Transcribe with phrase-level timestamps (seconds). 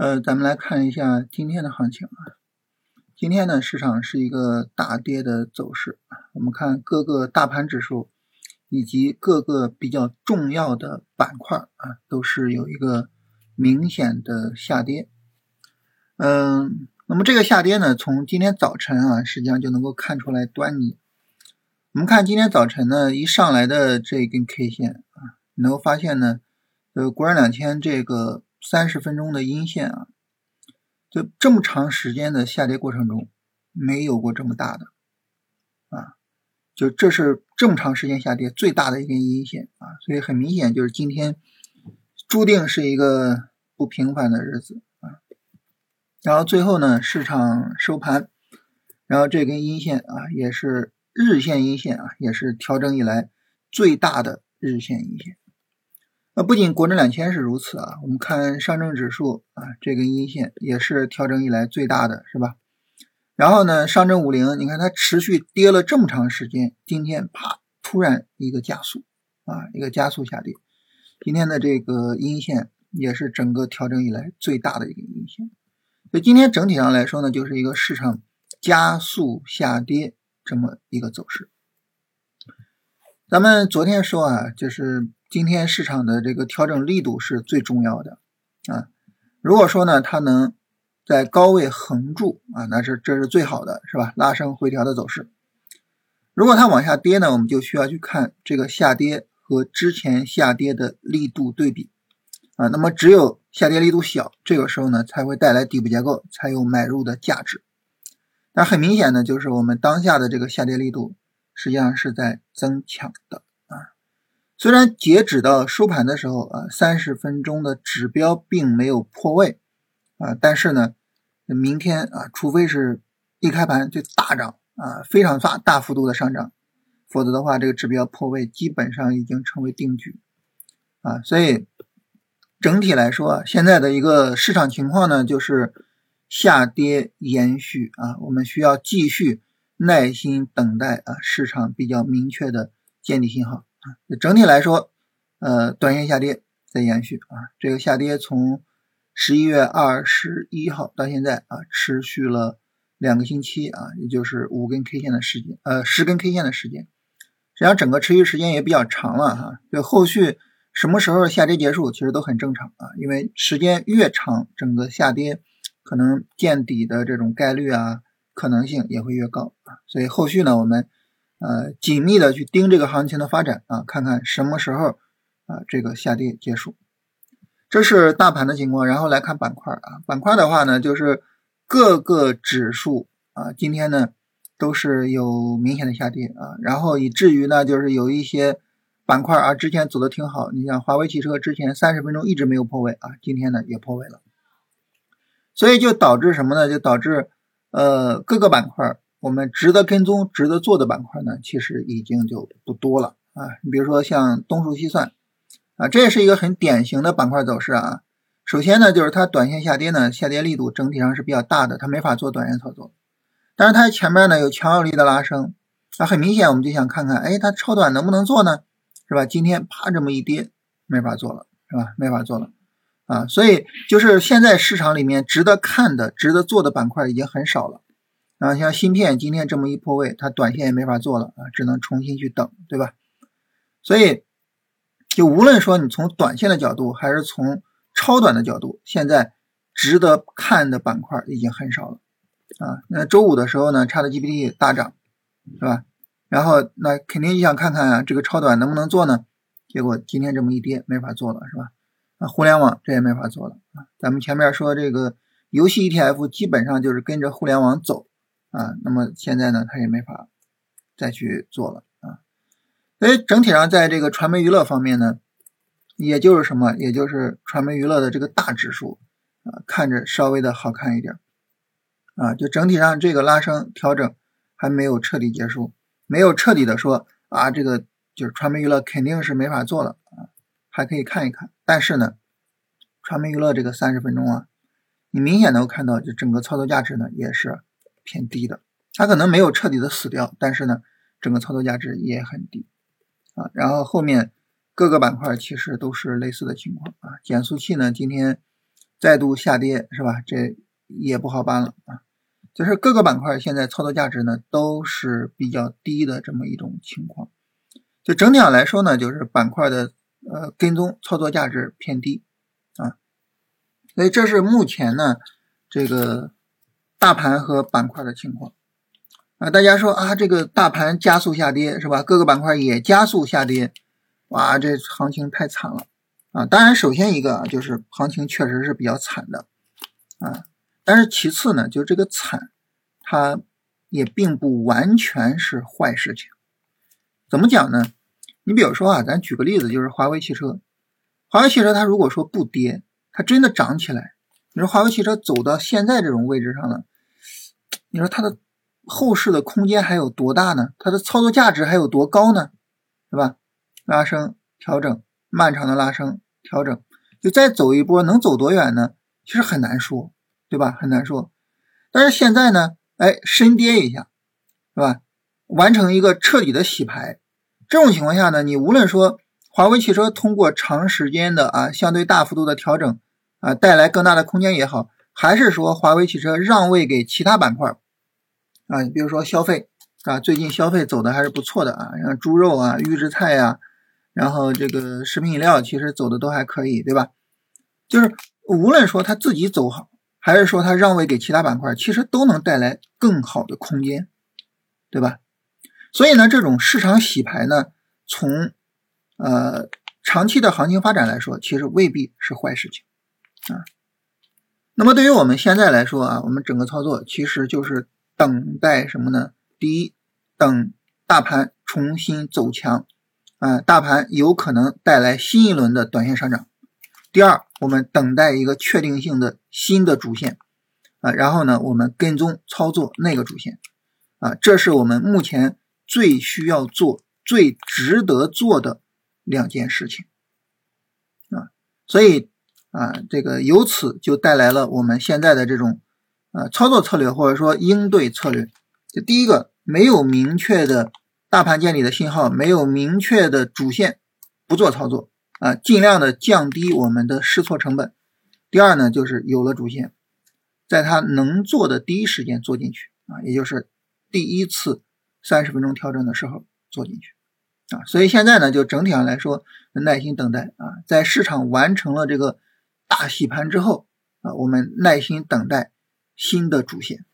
[0.00, 2.40] 呃，咱们来看一下今天的行情啊。
[3.18, 5.98] 今天呢，市场是一个大跌的走势。
[6.32, 8.08] 我们看各个大盘指数
[8.70, 13.10] 以及各个比较重要的板块啊，都是有一个
[13.56, 15.06] 明显的下跌。
[16.16, 20.96] 嗯，那么这个下跌呢，从今天早晨啊，实际上就能够看出来端倪。
[21.92, 26.40] 我们看今天早晨呢，一上来的这根 K 线啊，能够发现呢，
[26.94, 30.08] 呃，国证两千这个三十分钟的阴线啊，
[31.10, 33.28] 就这么长时间的下跌过程中，
[33.72, 34.86] 没有过这么大的
[35.88, 36.14] 啊，
[36.74, 41.36] 就这是这么长时间下跌最大的一根阴线啊，所以很明显就是今天
[42.28, 45.20] 注定是一个不平凡的日子啊。
[46.22, 48.28] 然后最后呢，市场收盘，
[49.06, 53.30] 然后这根阴线啊，也是日线阴线啊，也是调整以来
[53.70, 55.38] 最大的日线阴线。
[56.34, 62.54] 那不仅国证两千是如此啊，我们看上证指数啊，这根阴线也是调整以来最大的，是吧？
[63.34, 69.04] 然后呢，上证五零，你看它持续跌了这么长时间，今天啪，突然一个加速
[69.44, 70.54] 啊，一个加速下跌。
[71.24, 75.50] 今天的这个阴线也是整个调整以来最大的一个阴线。
[76.10, 78.22] 所以今天整体上来说呢，就是一个市场
[78.60, 80.14] 加速下跌
[80.44, 81.50] 这么一个走势。
[83.28, 88.18] 咱们昨天说啊，就是今天市场的这个调整力度是最重要的
[88.66, 88.88] 啊。
[89.40, 90.52] 如果说呢，它能
[91.06, 94.12] 在高位横住啊，那是这是最好的，是吧？
[94.16, 95.30] 拉升回调的走势。
[96.34, 101.90] 如果它往下跌呢，我们就需要去看这个下跌和之前下跌的力度对比。
[102.56, 107.62] 啊，那么只有下跌力度小，这个时候呢才会带来底部结构，才有买入的价值。
[108.52, 111.14] 但很明显呢，就是我们当下的这个下跌力度
[111.54, 113.42] 实际上是在增强的。
[114.60, 119.58] 虽然截止到收盘的时候啊，三十分钟的指标并没有破位
[120.18, 120.92] 啊，但是呢，
[121.46, 123.00] 明天啊，除非是
[123.38, 126.52] 一开盘就大涨啊，非常大大幅度的上涨，
[127.08, 130.20] 否则的话，这个指标破位基本上已经成为定局
[131.00, 131.66] 啊，所以。
[132.60, 135.72] 整体来说，现在的一个市场情况呢，就是
[136.28, 139.40] 下跌延续啊，我们需要继续
[139.78, 142.70] 耐心等待啊，市场比较明确的
[143.02, 143.64] 见底信号。
[144.20, 144.90] 整体来说，
[145.38, 148.62] 呃，短线下跌在延续啊，这个下跌从
[149.14, 152.58] 十一月二十一号到现在啊，持续了
[152.98, 156.82] 两个星期啊，也就是五根 K 线的时间，呃，十根 K 线的时间，
[157.54, 160.38] 实际上整个持续时间也比较长了哈，就后续。
[160.72, 165.42] 什么时候下跌结束，其实都很正常啊，因为时间越长，整个下跌
[165.82, 168.02] 可能见底的这种概率啊，
[168.34, 169.82] 可能性也会越高啊。
[169.88, 170.88] 所以后续呢，我们
[171.40, 174.98] 呃紧密的去盯这个行情的发展啊，看看什么时候
[175.46, 176.76] 啊这个下跌结束。
[177.68, 181.22] 这是大盘的情况，然后来看板块啊，板块的话呢，就是
[181.66, 184.10] 各个指数啊，今天呢
[184.56, 188.60] 都是有明显的下跌啊，然后以至于呢，就是有一些。
[189.06, 194.20] 板块啊，之前走的挺好，你像华为汽车之前三十分钟一直没有破位啊，今天呢也破位了，
[195.52, 196.68] 所以就导致什么呢？
[196.68, 197.28] 就导致
[197.72, 203.44] 呃各个板块我们值得跟踪、值得做的板块呢，其实已经就不多了啊。
[203.62, 205.12] 你比如说像东数西算
[205.76, 208.00] 啊，这也是一个很典型的板块走势啊。
[208.44, 212.92] 首先呢，就是它短线下跌呢，下跌力度整体上是比较大的，它没法做短线操作，
[213.56, 215.54] 但是它前面呢有强有力的拉升
[215.98, 218.60] 啊，很明显我们就想看看，哎，它超短能不能做呢？
[219.06, 219.26] 是吧？
[219.26, 220.50] 今天啪这么一跌，
[220.86, 221.94] 没法做了，是吧？
[221.98, 222.50] 没法做了，
[223.06, 227.82] 啊，所以就是现在市场里面值得看的、值得做的板块已经很少了，
[228.40, 232.94] 啊，像芯片今天这么一破位，它短线也没法做了啊，只能重新去等，对吧？
[233.82, 234.24] 所以
[235.10, 237.62] 就无论说你从短线的角度，还是从
[237.94, 239.34] 超短的角度，现在
[239.74, 241.98] 值得看的板块已经很少了，
[242.58, 244.94] 啊，那周五的时候呢，ChatGPT 大涨，
[245.52, 245.84] 是吧？
[246.28, 249.26] 然后那肯定就想看看啊，这个超短能不能做呢？
[249.68, 251.72] 结果今天这么一跌，没法做了，是吧？
[252.16, 253.84] 啊，互联网这也没法做了啊。
[253.98, 255.14] 咱们前面说这个
[255.50, 258.06] 游戏 ETF 基本上就是跟着互联网走
[258.50, 260.28] 啊，那么现在呢，它也没法
[260.96, 262.20] 再去做了啊。
[262.98, 265.18] 所以整体上在这个传媒娱乐方面呢，
[265.96, 268.98] 也就是什么，也就是传媒娱乐的这个大指数
[269.44, 271.18] 啊，看着稍微的好看一点
[272.16, 274.14] 啊，就整体上这个拉升调整
[274.56, 275.72] 还没有彻底结束。
[276.06, 277.84] 没有彻底的说啊，这个
[278.16, 280.28] 就是传媒娱乐肯定是没法做了啊，
[280.68, 281.50] 还可以看一看。
[281.64, 282.14] 但是呢，
[283.02, 284.48] 传媒娱乐这个三十分钟啊，
[285.12, 287.60] 你明显能够看到，就整个操作价值呢也是
[288.10, 288.60] 偏低的。
[288.94, 290.82] 它可能没有彻底的死掉，但是呢，
[291.20, 292.66] 整个操作价值也很低
[293.34, 293.48] 啊。
[293.54, 294.32] 然后后面
[294.74, 297.10] 各个板块其实都是类似的情况啊。
[297.22, 298.42] 减速器呢，今天
[298.98, 300.20] 再度下跌是吧？
[300.26, 300.56] 这
[300.88, 302.02] 也不好办了啊。
[302.52, 307.30] 就是各个板块现在操作价值呢都是比较低的这么一种情况。
[308.02, 309.92] 就整体上来说呢，就是板块的
[310.28, 312.24] 呃跟踪操作价值偏低
[312.76, 312.98] 啊。
[313.94, 315.16] 所以这是目前呢
[315.70, 316.32] 这个
[317.00, 318.52] 大盘和板块的情况。
[319.38, 322.02] 啊，大家说啊，这个大盘加速下跌是吧？
[322.02, 323.72] 各个板块也加速下跌，
[324.28, 325.86] 哇，这行情太惨了
[326.32, 326.44] 啊！
[326.44, 329.46] 当然，首先一个就是行情确实是比较惨的
[330.18, 330.44] 啊，
[330.84, 332.50] 但是其次呢，就这个惨，
[333.00, 333.40] 它
[333.88, 336.28] 也并不完全是坏事情。
[337.30, 337.90] 怎么讲呢？
[338.44, 340.60] 你比如说啊，咱举个例子，就是华为汽车，
[341.30, 344.12] 华为汽车它如果说不跌，它真的涨起来，
[344.52, 346.84] 你说华为汽车走到现在这种位置上了，
[347.90, 348.38] 你说它的。
[348.86, 350.70] 后市的空间还有多大呢？
[350.78, 352.50] 它的操作价值还有多高呢？
[353.10, 353.36] 是吧？
[353.84, 356.82] 拉升调整，漫长的拉升调整，
[357.22, 358.92] 就再走一波，能走多远呢？
[359.24, 360.12] 其实很难说，
[360.48, 360.76] 对吧？
[360.80, 361.30] 很难说。
[361.92, 364.08] 但是现在呢，哎，深跌一下，
[364.74, 364.96] 是吧？
[365.46, 367.20] 完成一个彻底的洗牌。
[367.68, 369.20] 这种情况下呢，你无论说
[369.50, 372.98] 华为汽车通过长时间的啊相对大幅度的调整
[373.38, 377.76] 啊带来更大的空间也好，还是说华为汽车让位给其他板块。
[378.70, 379.68] 啊，你比如说消费
[380.04, 383.58] 啊，最近消费走的还是不错的啊，像猪肉啊、预制菜呀，
[384.14, 387.08] 然后这个食品饮料其实走的都还可以，对吧？
[387.88, 388.14] 就是
[388.46, 389.90] 无论说它自己走好，
[390.20, 394.08] 还是说它让位给其他板块，其实都能带来更好的空间，
[394.88, 395.18] 对吧？
[395.92, 397.72] 所以呢，这种市场洗牌呢，
[398.06, 398.52] 从
[399.16, 399.68] 呃
[400.04, 402.84] 长期的行情发展来说，其实未必是坏事情
[403.52, 403.66] 啊。
[404.74, 407.88] 那么对于我们现在来说啊，我们整个操作其实就是。
[408.20, 409.32] 等待什么呢？
[409.58, 409.94] 第一，
[410.36, 410.74] 等
[411.06, 412.86] 大盘重新走强，
[413.38, 416.46] 啊，大盘有可能带来新一轮的短线上涨。
[417.12, 420.36] 第二，我们等待一个确定性的新的主线，
[421.00, 423.58] 啊，然后呢，我们跟踪操作那个主线，
[424.18, 425.56] 啊，这是我们目前
[425.86, 428.82] 最需要做、最值得做的
[429.24, 430.04] 两件事情，
[431.30, 431.48] 啊，
[431.86, 432.30] 所以
[432.70, 435.80] 啊，这个由此就带来了我们现在的这种。
[436.32, 438.48] 啊，操作策略或者说应对策略，
[438.92, 440.92] 就第一个没有明确的
[441.28, 443.98] 大盘建立的信号，没有明确的主线，
[444.46, 445.10] 不做操作
[445.40, 447.92] 啊，尽量的降低我们的试错成本。
[448.48, 449.92] 第二呢，就是有了主线，
[450.68, 453.68] 在它能做的第一时间做进去啊，也就是
[454.10, 454.82] 第一次
[455.22, 457.14] 三十分钟调整的时候做进去
[457.76, 457.82] 啊。
[457.86, 459.42] 所以现在呢，就整体上来说，
[459.72, 462.38] 耐心等待啊，在市场完成了这个
[462.86, 463.88] 大洗盘之后
[464.22, 465.72] 啊，我们耐心等待。
[466.20, 467.06] 新的主线。